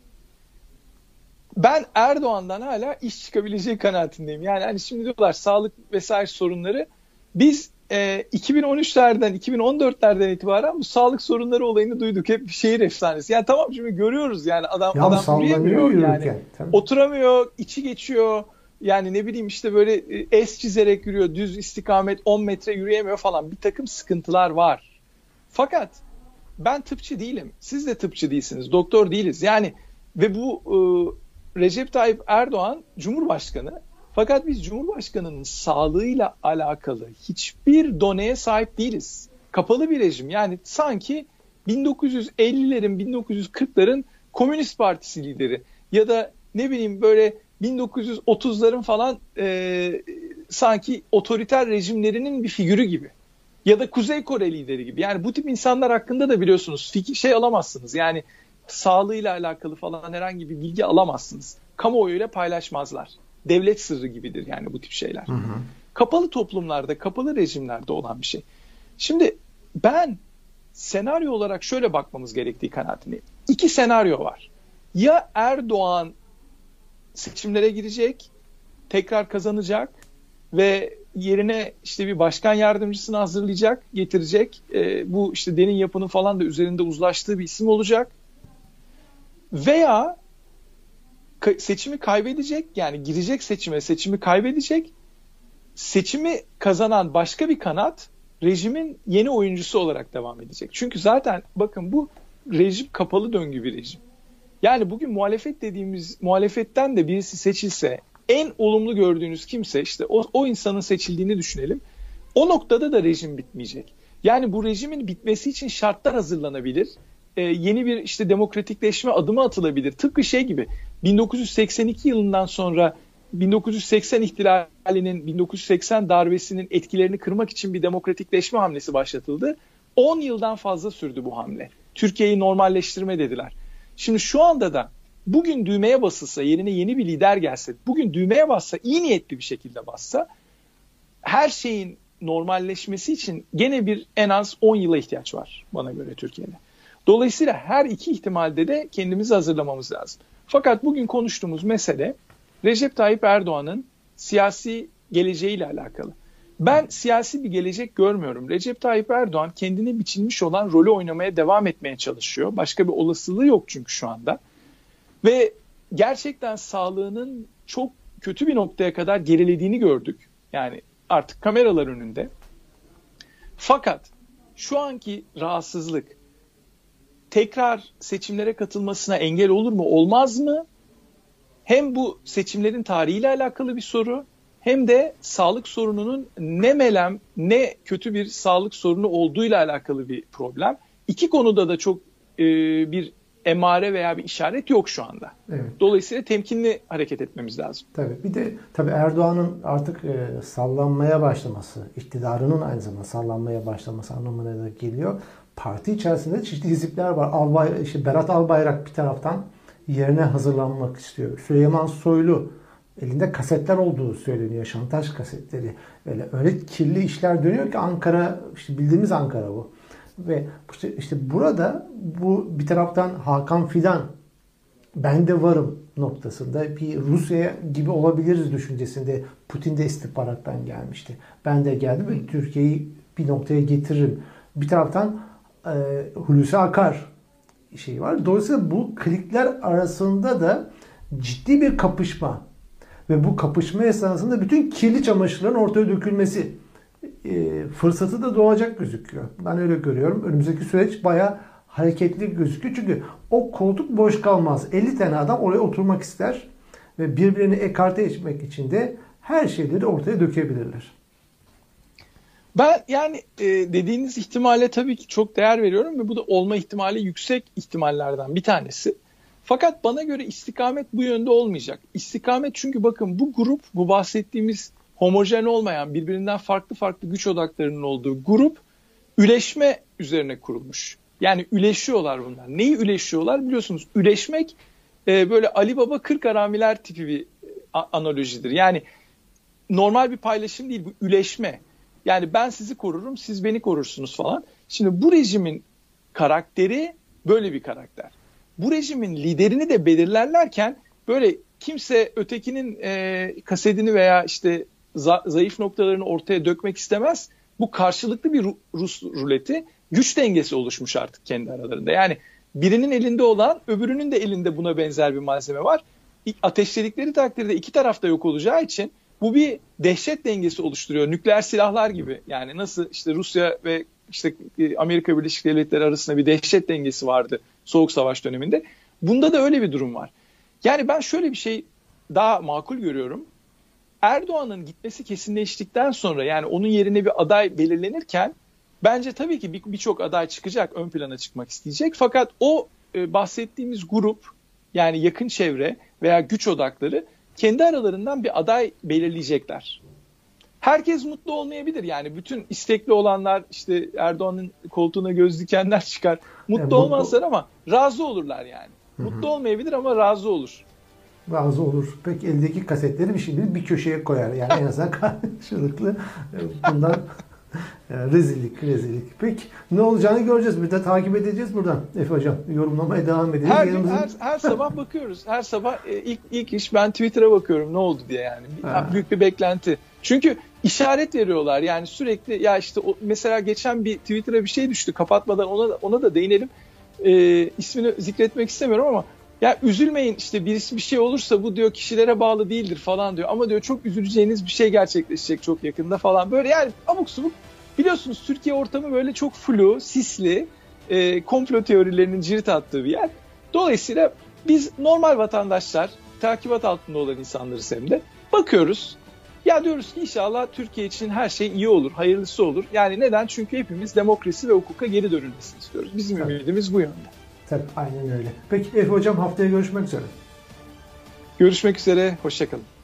ben 1.56 1.84
Erdoğan'dan 1.94 2.60
hala 2.60 2.94
iş 2.94 3.24
çıkabileceği 3.24 3.78
kanaatindeyim. 3.78 4.42
Yani 4.42 4.64
hani 4.64 4.80
şimdi 4.80 5.04
diyorlar 5.04 5.32
sağlık 5.32 5.72
vesaire 5.92 6.26
sorunları. 6.26 6.86
Biz 7.34 7.70
e, 7.90 8.24
2013'lerden 8.32 9.38
2014'lerden 9.38 10.30
itibaren 10.30 10.78
bu 10.78 10.84
sağlık 10.84 11.22
sorunları 11.22 11.66
olayını 11.66 12.00
duyduk. 12.00 12.28
Hep 12.28 12.50
şehir 12.50 12.80
efsanesi. 12.80 13.32
Yani 13.32 13.44
tamam 13.46 13.72
şimdi 13.72 13.90
görüyoruz 13.90 14.46
yani 14.46 14.66
adam 14.66 14.92
ya 14.96 15.04
adam 15.04 15.40
yürüyemiyor 15.40 15.90
yani. 15.90 16.34
Tabii. 16.58 16.76
Oturamıyor, 16.76 17.52
içi 17.58 17.82
geçiyor. 17.82 18.44
Yani 18.80 19.12
ne 19.12 19.26
bileyim 19.26 19.46
işte 19.46 19.74
böyle 19.74 19.94
e, 19.94 20.26
es 20.32 20.58
çizerek 20.58 21.06
yürüyor. 21.06 21.34
Düz 21.34 21.58
istikamet 21.58 22.20
10 22.24 22.44
metre 22.44 22.72
yürüyemiyor 22.72 23.16
falan. 23.16 23.50
Bir 23.50 23.56
takım 23.56 23.86
sıkıntılar 23.86 24.50
var. 24.50 25.00
Fakat 25.50 25.90
ben 26.58 26.80
tıpçı 26.80 27.20
değilim. 27.20 27.52
Siz 27.60 27.86
de 27.86 27.94
tıpçı 27.94 28.30
değilsiniz. 28.30 28.72
Doktor 28.72 29.10
değiliz. 29.10 29.42
Yani 29.42 29.74
ve 30.16 30.34
bu 30.34 30.62
e, 30.66 30.78
Recep 31.58 31.92
Tayyip 31.92 32.22
Erdoğan 32.26 32.84
Cumhurbaşkanı. 32.98 33.80
Fakat 34.14 34.46
biz 34.46 34.64
Cumhurbaşkanı'nın 34.64 35.42
sağlığıyla 35.42 36.36
alakalı 36.42 37.08
hiçbir 37.28 38.00
doneye 38.00 38.36
sahip 38.36 38.78
değiliz. 38.78 39.28
Kapalı 39.52 39.90
bir 39.90 40.00
rejim. 40.00 40.30
Yani 40.30 40.58
sanki 40.64 41.26
1950'lerin, 41.68 42.98
1940'ların 42.98 44.04
Komünist 44.32 44.78
Partisi 44.78 45.24
lideri 45.24 45.62
ya 45.92 46.08
da 46.08 46.32
ne 46.54 46.70
bileyim 46.70 47.02
böyle 47.02 47.34
1930'ların 47.62 48.82
falan 48.82 49.18
e, 49.38 50.02
sanki 50.48 51.02
otoriter 51.12 51.66
rejimlerinin 51.66 52.42
bir 52.42 52.48
figürü 52.48 52.84
gibi. 52.84 53.10
Ya 53.64 53.80
da 53.80 53.90
Kuzey 53.90 54.24
Kore 54.24 54.52
lideri 54.52 54.84
gibi. 54.84 55.00
Yani 55.00 55.24
bu 55.24 55.32
tip 55.32 55.48
insanlar 55.48 55.92
hakkında 55.92 56.28
da 56.28 56.40
biliyorsunuz 56.40 56.92
fikir 56.92 57.14
şey 57.14 57.34
alamazsınız. 57.34 57.94
Yani 57.94 58.24
sağlığıyla 58.68 59.32
alakalı 59.32 59.74
falan 59.74 60.12
herhangi 60.12 60.50
bir 60.50 60.60
bilgi 60.60 60.84
alamazsınız. 60.84 61.56
Kamuoyuyla 61.76 62.28
paylaşmazlar. 62.28 63.08
Devlet 63.44 63.80
sırrı 63.80 64.06
gibidir 64.06 64.46
yani 64.46 64.72
bu 64.72 64.80
tip 64.80 64.92
şeyler. 64.92 65.26
Hı 65.26 65.32
hı. 65.32 65.58
Kapalı 65.94 66.30
toplumlarda, 66.30 66.98
kapalı 66.98 67.36
rejimlerde 67.36 67.92
olan 67.92 68.20
bir 68.20 68.26
şey. 68.26 68.42
Şimdi 68.98 69.36
ben 69.74 70.18
senaryo 70.72 71.32
olarak 71.32 71.64
şöyle 71.64 71.92
bakmamız 71.92 72.34
gerektiği 72.34 72.70
kanaatindeyim. 72.70 73.24
İki 73.48 73.68
senaryo 73.68 74.18
var. 74.18 74.50
Ya 74.94 75.30
Erdoğan 75.34 76.12
seçimlere 77.14 77.70
girecek, 77.70 78.30
tekrar 78.88 79.28
kazanacak 79.28 79.92
ve 80.52 80.94
yerine 81.14 81.72
işte 81.84 82.06
bir 82.06 82.18
başkan 82.18 82.54
yardımcısını 82.54 83.16
hazırlayacak, 83.16 83.82
getirecek. 83.94 84.62
E, 84.74 85.12
bu 85.12 85.32
işte 85.32 85.56
derin 85.56 85.74
yapının 85.74 86.06
falan 86.06 86.40
da 86.40 86.44
üzerinde 86.44 86.82
uzlaştığı 86.82 87.38
bir 87.38 87.44
isim 87.44 87.68
olacak. 87.68 88.12
Veya 89.52 90.16
seçimi 91.58 91.98
kaybedecek 91.98 92.66
yani 92.76 93.02
girecek 93.02 93.42
seçime 93.42 93.80
seçimi 93.80 94.20
kaybedecek. 94.20 94.92
Seçimi 95.74 96.40
kazanan 96.58 97.14
başka 97.14 97.48
bir 97.48 97.58
kanat 97.58 98.08
rejimin 98.42 98.98
yeni 99.06 99.30
oyuncusu 99.30 99.78
olarak 99.78 100.14
devam 100.14 100.40
edecek. 100.40 100.70
Çünkü 100.72 100.98
zaten 100.98 101.42
bakın 101.56 101.92
bu 101.92 102.08
rejim 102.52 102.86
kapalı 102.92 103.32
döngü 103.32 103.64
bir 103.64 103.76
rejim. 103.76 104.00
Yani 104.62 104.90
bugün 104.90 105.10
muhalefet 105.12 105.62
dediğimiz 105.62 106.22
muhalefetten 106.22 106.96
de 106.96 107.08
birisi 107.08 107.36
seçilse 107.36 108.00
en 108.28 108.52
olumlu 108.58 108.94
gördüğünüz 108.96 109.46
kimse 109.46 109.82
işte 109.82 110.06
o, 110.08 110.24
o 110.32 110.46
insanın 110.46 110.80
seçildiğini 110.80 111.38
düşünelim. 111.38 111.80
O 112.34 112.48
noktada 112.48 112.92
da 112.92 113.02
rejim 113.02 113.38
bitmeyecek. 113.38 113.94
Yani 114.24 114.52
bu 114.52 114.64
rejimin 114.64 115.06
bitmesi 115.08 115.50
için 115.50 115.68
şartlar 115.68 116.14
hazırlanabilir. 116.14 116.88
Ee, 117.38 117.42
yeni 117.42 117.86
bir 117.86 117.96
işte 117.96 118.28
demokratikleşme 118.28 119.12
adımı 119.12 119.42
atılabilir. 119.42 119.92
Tıpkı 119.92 120.24
şey 120.24 120.40
gibi 120.40 120.66
1982 121.04 122.08
yılından 122.08 122.46
sonra 122.46 122.96
1980 123.32 124.22
ihtilalinin 124.22 125.26
1980 125.26 126.08
darbesinin 126.08 126.68
etkilerini 126.70 127.18
kırmak 127.18 127.50
için 127.50 127.74
bir 127.74 127.82
demokratikleşme 127.82 128.58
hamlesi 128.58 128.94
başlatıldı. 128.94 129.56
10 129.96 130.20
yıldan 130.20 130.56
fazla 130.56 130.90
sürdü 130.90 131.24
bu 131.24 131.36
hamle. 131.36 131.70
Türkiye'yi 131.94 132.38
normalleştirme 132.38 133.18
dediler. 133.18 133.52
Şimdi 133.96 134.20
şu 134.20 134.42
anda 134.42 134.74
da 134.74 134.90
bugün 135.26 135.66
düğmeye 135.66 136.02
basılsa, 136.02 136.42
yerine 136.42 136.70
yeni 136.70 136.98
bir 136.98 137.06
lider 137.06 137.36
gelse, 137.36 137.74
bugün 137.86 138.14
düğmeye 138.14 138.48
bassa, 138.48 138.78
iyi 138.82 139.02
niyetli 139.02 139.38
bir 139.38 139.44
şekilde 139.44 139.86
bassa 139.86 140.28
her 141.22 141.48
şeyin 141.48 141.98
normalleşmesi 142.20 143.12
için 143.12 143.46
gene 143.54 143.86
bir 143.86 144.06
en 144.16 144.28
az 144.28 144.56
10 144.60 144.76
yıla 144.76 144.98
ihtiyaç 144.98 145.34
var 145.34 145.64
bana 145.72 145.92
göre 145.92 146.14
Türkiye'de. 146.14 146.67
Dolayısıyla 147.06 147.52
her 147.52 147.84
iki 147.84 148.10
ihtimalde 148.10 148.68
de 148.68 148.88
kendimizi 148.92 149.34
hazırlamamız 149.34 149.92
lazım. 149.92 150.20
Fakat 150.46 150.84
bugün 150.84 151.06
konuştuğumuz 151.06 151.64
mesele 151.64 152.14
Recep 152.64 152.96
Tayyip 152.96 153.24
Erdoğan'ın 153.24 153.84
siyasi 154.16 154.88
geleceğiyle 155.12 155.66
alakalı. 155.66 156.12
Ben 156.60 156.86
siyasi 156.88 157.44
bir 157.44 157.48
gelecek 157.48 157.96
görmüyorum. 157.96 158.48
Recep 158.48 158.80
Tayyip 158.80 159.10
Erdoğan 159.10 159.50
kendine 159.56 159.98
biçilmiş 159.98 160.42
olan 160.42 160.72
rolü 160.72 160.90
oynamaya 160.90 161.36
devam 161.36 161.66
etmeye 161.66 161.96
çalışıyor. 161.96 162.56
Başka 162.56 162.88
bir 162.88 162.92
olasılığı 162.92 163.46
yok 163.46 163.64
çünkü 163.66 163.92
şu 163.92 164.08
anda. 164.08 164.38
Ve 165.24 165.52
gerçekten 165.94 166.56
sağlığının 166.56 167.46
çok 167.66 167.92
kötü 168.20 168.46
bir 168.46 168.54
noktaya 168.54 168.92
kadar 168.92 169.16
gerilediğini 169.16 169.78
gördük. 169.78 170.28
Yani 170.52 170.82
artık 171.08 171.42
kameralar 171.42 171.86
önünde. 171.86 172.28
Fakat 173.56 174.10
şu 174.56 174.78
anki 174.78 175.24
rahatsızlık 175.40 176.17
tekrar 177.30 177.84
seçimlere 178.00 178.52
katılmasına 178.52 179.16
engel 179.16 179.48
olur 179.48 179.72
mu 179.72 179.82
olmaz 179.82 180.38
mı? 180.40 180.66
Hem 181.64 181.94
bu 181.94 182.18
seçimlerin 182.24 182.82
tarihiyle 182.82 183.28
alakalı 183.28 183.76
bir 183.76 183.80
soru 183.80 184.24
hem 184.60 184.88
de 184.88 185.14
sağlık 185.20 185.68
sorununun 185.68 186.28
ne 186.38 186.74
melem 186.74 187.20
ne 187.36 187.74
kötü 187.84 188.14
bir 188.14 188.26
sağlık 188.26 188.74
sorunu 188.74 189.06
olduğuyla 189.06 189.58
alakalı 189.58 190.08
bir 190.08 190.24
problem. 190.32 190.76
İki 191.08 191.30
konuda 191.30 191.68
da 191.68 191.76
çok 191.76 191.98
e, 192.38 192.44
bir 192.92 193.12
emare 193.44 193.92
veya 193.92 194.16
bir 194.16 194.24
işaret 194.24 194.70
yok 194.70 194.88
şu 194.88 195.04
anda. 195.04 195.30
Evet. 195.48 195.72
Dolayısıyla 195.80 196.24
temkinli 196.24 196.80
hareket 196.88 197.20
etmemiz 197.20 197.58
lazım. 197.58 197.88
Tabii. 197.94 198.24
Bir 198.24 198.34
de 198.34 198.54
tabii 198.72 198.90
Erdoğan'ın 198.90 199.60
artık 199.64 200.04
e, 200.04 200.42
sallanmaya 200.42 201.22
başlaması, 201.22 201.80
iktidarının 201.96 202.60
aynı 202.60 202.80
zamanda 202.80 203.04
sallanmaya 203.04 203.66
başlaması 203.66 204.14
anlamına 204.14 204.64
da 204.64 204.68
geliyor. 204.68 205.22
Parti 205.58 205.92
içerisinde 205.92 206.42
çeşitli 206.42 206.68
hizipler 206.68 207.08
var. 207.08 207.30
Albay, 207.32 207.68
işte 207.82 208.04
Berat 208.04 208.30
Albayrak 208.30 208.86
bir 208.86 208.92
taraftan 208.92 209.44
yerine 209.88 210.20
hazırlanmak 210.20 210.96
istiyor. 210.96 211.38
Süleyman 211.38 211.86
Soylu 211.86 212.52
elinde 213.02 213.32
kasetler 213.32 213.76
olduğu 213.76 214.14
söyleniyor. 214.14 214.64
Şantaj 214.64 215.12
kasetleri. 215.14 215.74
Öyle, 216.06 216.28
öyle 216.32 216.58
kirli 216.58 217.04
işler 217.04 217.42
dönüyor 217.42 217.70
ki 217.70 217.78
Ankara, 217.78 218.40
işte 218.56 218.78
bildiğimiz 218.78 219.12
Ankara 219.12 219.48
bu. 219.48 219.70
Ve 220.18 220.46
işte, 220.72 220.96
işte 220.96 221.30
burada 221.30 221.88
bu 222.20 222.46
bir 222.50 222.66
taraftan 222.66 223.10
Hakan 223.10 223.66
Fidan 223.66 224.02
ben 224.96 225.26
de 225.26 225.42
varım 225.42 225.78
noktasında 225.96 226.76
bir 226.76 227.00
Rusya 227.00 227.52
gibi 227.74 227.90
olabiliriz 227.90 228.52
düşüncesinde 228.52 229.24
Putin 229.48 229.76
de 229.76 229.84
istihbarattan 229.84 230.66
gelmişti. 230.66 231.16
Ben 231.44 231.64
de 231.64 231.74
geldim 231.74 232.06
ve 232.08 232.26
Türkiye'yi 232.26 232.92
bir 233.18 233.28
noktaya 233.28 233.60
getiririm. 233.60 234.22
Bir 234.56 234.68
taraftan 234.68 235.27
e, 235.74 236.06
Hulusi 236.14 236.58
Akar 236.58 237.04
şeyi 237.76 238.00
var. 238.00 238.26
Dolayısıyla 238.26 238.70
bu 238.70 238.94
klikler 238.94 239.46
arasında 239.62 240.40
da 240.40 240.70
ciddi 241.18 241.60
bir 241.60 241.76
kapışma 241.76 242.46
ve 243.10 243.24
bu 243.24 243.36
kapışma 243.36 243.84
esnasında 243.84 244.40
bütün 244.40 244.70
kirli 244.70 245.02
çamaşırların 245.02 245.54
ortaya 245.54 245.88
dökülmesi 245.88 246.58
e, 247.24 247.66
fırsatı 247.68 248.22
da 248.22 248.34
doğacak 248.34 248.78
gözüküyor. 248.78 249.24
Ben 249.44 249.58
öyle 249.58 249.74
görüyorum. 249.74 250.24
Önümüzdeki 250.24 250.64
süreç 250.64 251.04
baya 251.04 251.40
hareketli 251.66 252.36
gözüküyor. 252.36 252.74
Çünkü 252.74 253.02
o 253.30 253.50
koltuk 253.50 253.90
boş 253.90 254.20
kalmaz. 254.20 254.68
50 254.72 254.98
tane 254.98 255.16
adam 255.16 255.40
oraya 255.40 255.58
oturmak 255.58 256.02
ister 256.02 256.48
ve 256.98 257.16
birbirini 257.16 257.54
ekarte 257.54 258.02
etmek 258.02 258.42
için 258.42 258.70
de 258.70 258.96
her 259.20 259.48
şeyleri 259.48 259.86
ortaya 259.86 260.20
dökebilirler. 260.20 260.97
Ben 262.58 262.84
yani 262.88 263.22
e, 263.40 263.46
dediğiniz 263.46 264.18
ihtimale 264.18 264.68
tabii 264.68 264.96
ki 264.96 265.06
çok 265.06 265.36
değer 265.36 265.62
veriyorum 265.62 265.98
ve 265.98 266.08
bu 266.08 266.16
da 266.16 266.22
olma 266.22 266.56
ihtimali 266.56 267.00
yüksek 267.00 267.44
ihtimallerden 267.56 268.34
bir 268.34 268.42
tanesi. 268.42 268.94
Fakat 269.44 269.84
bana 269.84 270.02
göre 270.02 270.24
istikamet 270.24 270.86
bu 270.92 271.02
yönde 271.02 271.30
olmayacak. 271.30 271.80
İstikamet 271.94 272.54
çünkü 272.54 272.82
bakın 272.82 273.18
bu 273.18 273.32
grup, 273.32 273.60
bu 273.74 273.88
bahsettiğimiz 273.88 274.72
homojen 274.96 275.44
olmayan, 275.44 275.94
birbirinden 275.94 276.38
farklı 276.38 276.76
farklı 276.76 277.08
güç 277.08 277.26
odaklarının 277.26 277.82
olduğu 277.82 278.24
grup 278.24 278.58
üleşme 279.18 279.80
üzerine 279.98 280.40
kurulmuş. 280.40 280.98
Yani 281.20 281.46
üleşiyorlar 281.52 282.24
bunlar. 282.24 282.58
Neyi 282.58 282.76
üleşiyorlar 282.76 283.46
biliyorsunuz. 283.46 283.86
Üleşmek 283.94 284.56
e, 285.08 285.30
böyle 285.30 285.48
Ali 285.48 285.76
Baba 285.76 285.98
40 285.98 286.26
aramiler 286.26 286.82
tipi 286.82 287.06
bir 287.06 287.26
analojidir. 287.92 288.50
Yani 288.50 288.82
normal 289.70 290.10
bir 290.10 290.16
paylaşım 290.16 290.68
değil 290.68 290.84
bu 290.84 291.06
üleşme. 291.06 291.60
Yani 292.04 292.32
ben 292.32 292.50
sizi 292.50 292.74
korurum 292.74 293.16
siz 293.16 293.44
beni 293.44 293.60
korursunuz 293.60 294.16
falan. 294.16 294.44
Şimdi 294.68 295.02
bu 295.02 295.12
rejimin 295.12 295.62
karakteri 296.12 296.92
böyle 297.26 297.52
bir 297.52 297.62
karakter. 297.62 298.10
Bu 298.58 298.72
rejimin 298.72 299.16
liderini 299.16 299.68
de 299.68 299.86
belirlerlerken 299.86 300.76
böyle 301.08 301.36
kimse 301.60 302.12
ötekinin 302.16 302.78
e, 302.82 303.34
kasedini 303.44 303.94
veya 303.94 304.24
işte 304.24 304.64
za- 304.96 305.30
zayıf 305.30 305.58
noktalarını 305.58 306.04
ortaya 306.04 306.44
dökmek 306.44 306.78
istemez. 306.78 307.28
Bu 307.60 307.70
karşılıklı 307.70 308.32
bir 308.32 308.46
Rus 308.74 309.02
ruleti 309.02 309.64
güç 309.92 310.16
dengesi 310.16 310.56
oluşmuş 310.56 310.96
artık 310.96 311.26
kendi 311.26 311.52
aralarında. 311.52 311.90
Yani 311.90 312.18
birinin 312.54 312.90
elinde 312.90 313.22
olan 313.22 313.60
öbürünün 313.66 314.12
de 314.12 314.16
elinde 314.16 314.56
buna 314.56 314.76
benzer 314.76 315.14
bir 315.14 315.18
malzeme 315.18 315.64
var. 315.64 315.84
Ateşledikleri 316.42 317.12
takdirde 317.12 317.54
iki 317.54 317.72
tarafta 317.72 318.08
yok 318.08 318.24
olacağı 318.24 318.62
için 318.62 318.92
bu 319.20 319.34
bir 319.34 319.58
dehşet 319.78 320.24
dengesi 320.24 320.62
oluşturuyor. 320.62 321.10
Nükleer 321.10 321.42
silahlar 321.42 321.90
gibi. 321.90 322.20
Yani 322.26 322.56
nasıl 322.56 322.90
işte 322.90 323.14
Rusya 323.14 323.58
ve 323.64 323.84
işte 324.10 324.34
e, 324.58 324.76
Amerika 324.76 325.18
Birleşik 325.18 325.44
Devletleri 325.44 325.84
arasında 325.84 326.16
bir 326.16 326.26
dehşet 326.26 326.68
dengesi 326.68 327.06
vardı 327.06 327.40
Soğuk 327.64 327.92
Savaş 327.92 328.24
döneminde. 328.24 328.62
Bunda 329.02 329.32
da 329.32 329.42
öyle 329.42 329.62
bir 329.62 329.72
durum 329.72 329.94
var. 329.94 330.10
Yani 330.64 330.88
ben 330.88 331.00
şöyle 331.00 331.30
bir 331.30 331.36
şey 331.36 331.64
daha 332.14 332.40
makul 332.40 332.76
görüyorum. 332.76 333.24
Erdoğan'ın 334.02 334.66
gitmesi 334.66 335.04
kesinleştikten 335.04 335.90
sonra 335.90 336.24
yani 336.24 336.46
onun 336.46 336.66
yerine 336.66 337.04
bir 337.04 337.22
aday 337.22 337.58
belirlenirken 337.58 338.34
bence 338.84 339.12
tabii 339.12 339.38
ki 339.38 339.52
birçok 339.52 339.98
bir 339.98 340.04
aday 340.04 340.28
çıkacak, 340.28 340.72
ön 340.76 340.88
plana 340.88 341.16
çıkmak 341.16 341.50
isteyecek. 341.50 341.94
Fakat 341.94 342.30
o 342.40 342.68
e, 342.94 343.12
bahsettiğimiz 343.12 343.88
grup 343.88 344.26
yani 344.74 344.98
yakın 345.00 345.28
çevre 345.28 345.76
veya 346.02 346.20
güç 346.20 346.48
odakları 346.48 347.04
kendi 347.38 347.64
aralarından 347.64 348.24
bir 348.24 348.40
aday 348.40 348.72
belirleyecekler. 348.84 349.82
Herkes 350.60 351.04
mutlu 351.04 351.32
olmayabilir 351.32 351.84
yani 351.84 352.16
bütün 352.16 352.46
istekli 352.50 352.92
olanlar 352.92 353.44
işte 353.50 353.88
Erdoğan'ın 353.98 354.50
koltuğuna 354.70 355.12
göz 355.12 355.40
dikenler 355.40 355.84
çıkar. 355.84 356.18
Mutlu 356.48 356.62
yani, 356.62 356.74
olmazlar 356.74 357.22
ama 357.22 357.48
razı 357.70 358.06
olurlar 358.06 358.44
yani. 358.44 358.68
Hı-hı. 358.96 359.10
Mutlu 359.10 359.28
olmayabilir 359.28 359.72
ama 359.72 359.96
razı 359.96 360.30
olur. 360.30 360.64
Razı 361.32 361.62
olur. 361.62 361.98
Peki 362.04 362.26
eldeki 362.26 362.66
kasetleri 362.66 363.14
bir 363.14 363.18
şimdi 363.18 363.54
bir 363.54 363.64
köşeye 363.64 364.04
koyar. 364.04 364.32
Yani 364.32 364.52
en 364.60 364.66
azından 364.66 364.90
karşılıklı 365.40 365.96
e, 366.32 366.38
bunlar 366.72 366.96
yani 367.90 368.12
rezillik, 368.12 368.62
rezillik. 368.62 369.02
Peki 369.18 369.42
ne 369.70 369.80
olacağını 369.80 370.20
göreceğiz. 370.20 370.62
Bir 370.62 370.70
de 370.70 370.82
takip 370.82 371.16
edeceğiz 371.16 371.54
buradan. 371.54 371.80
Efe 372.00 372.14
Hocam 372.14 372.36
yorumlamaya 372.54 373.06
devam 373.06 373.34
edelim. 373.34 373.50
Her, 373.50 373.66
gün, 373.66 373.88
her, 373.88 374.08
her 374.18 374.38
sabah 374.38 374.76
bakıyoruz. 374.76 375.26
Her 375.26 375.42
sabah 375.42 375.78
e, 375.86 375.98
ilk, 375.98 376.20
ilk 376.30 376.52
iş 376.52 376.74
ben 376.74 376.90
Twitter'a 376.90 377.30
bakıyorum 377.30 377.72
ne 377.72 377.78
oldu 377.78 378.02
diye 378.08 378.20
yani. 378.20 378.46
Ha. 378.62 378.88
Büyük 378.92 379.10
bir 379.10 379.20
beklenti. 379.20 379.78
Çünkü 380.02 380.36
işaret 380.62 381.14
veriyorlar 381.14 381.62
yani 381.62 381.86
sürekli 381.86 382.42
ya 382.42 382.58
işte 382.58 382.80
o, 382.80 382.94
mesela 383.00 383.40
geçen 383.40 383.84
bir 383.84 383.98
Twitter'a 383.98 384.44
bir 384.44 384.48
şey 384.48 384.70
düştü 384.70 384.92
kapatmadan 384.92 385.48
ona 385.48 385.74
ona 385.74 386.02
da 386.02 386.14
değinelim. 386.14 386.48
E, 387.04 387.12
ismini 387.58 387.94
zikretmek 387.98 388.48
istemiyorum 388.48 388.86
ama 388.86 389.04
ya 389.40 389.58
üzülmeyin 389.62 390.14
işte 390.18 390.46
birisi 390.46 390.76
bir 390.76 390.80
şey 390.80 390.98
olursa 390.98 391.42
bu 391.42 391.56
diyor 391.56 391.72
kişilere 391.72 392.20
bağlı 392.20 392.50
değildir 392.50 392.76
falan 392.76 393.16
diyor. 393.16 393.28
Ama 393.28 393.48
diyor 393.48 393.60
çok 393.60 393.86
üzüleceğiniz 393.86 394.44
bir 394.44 394.50
şey 394.50 394.68
gerçekleşecek 394.68 395.42
çok 395.42 395.64
yakında 395.64 395.98
falan. 395.98 396.30
Böyle 396.30 396.48
yani 396.48 396.70
abuk 396.86 397.10
subuk 397.10 397.32
biliyorsunuz 397.78 398.22
Türkiye 398.26 398.54
ortamı 398.54 398.92
böyle 398.92 399.12
çok 399.12 399.34
flu, 399.34 399.80
sisli, 399.80 400.46
e, 400.90 401.22
komplo 401.22 401.62
teorilerinin 401.62 402.20
cirit 402.20 402.48
attığı 402.48 402.84
bir 402.84 402.90
yer. 402.90 403.10
Dolayısıyla 403.54 404.12
biz 404.48 404.70
normal 404.78 405.18
vatandaşlar, 405.18 405.90
takibat 406.20 406.64
altında 406.64 406.98
olan 406.98 407.16
insanlarız 407.16 407.72
hem 407.72 407.90
de 407.90 408.00
bakıyoruz. 408.32 408.96
Ya 409.44 409.64
diyoruz 409.64 409.94
ki 409.94 410.00
inşallah 410.00 410.46
Türkiye 410.52 410.86
için 410.86 411.08
her 411.08 411.28
şey 411.28 411.46
iyi 411.48 411.68
olur, 411.68 411.92
hayırlısı 411.92 412.44
olur. 412.44 412.64
Yani 412.72 413.00
neden? 413.00 413.26
Çünkü 413.26 413.58
hepimiz 413.58 413.96
demokrasi 413.96 414.48
ve 414.48 414.52
hukuka 414.52 414.86
geri 414.86 415.10
dönülmesini 415.10 415.58
istiyoruz. 415.58 415.90
Bizim 415.96 416.22
ümidimiz 416.22 416.74
bu 416.74 416.80
yönde. 416.80 416.92
Tabii 417.48 417.62
aynen 417.76 418.10
öyle. 418.10 418.32
Peki 418.50 418.68
Efe 418.68 418.88
Hocam 418.88 419.16
haftaya 419.18 419.50
görüşmek 419.50 419.84
üzere. 419.84 420.02
Görüşmek 421.38 421.78
üzere, 421.78 422.18
hoşçakalın. 422.22 422.77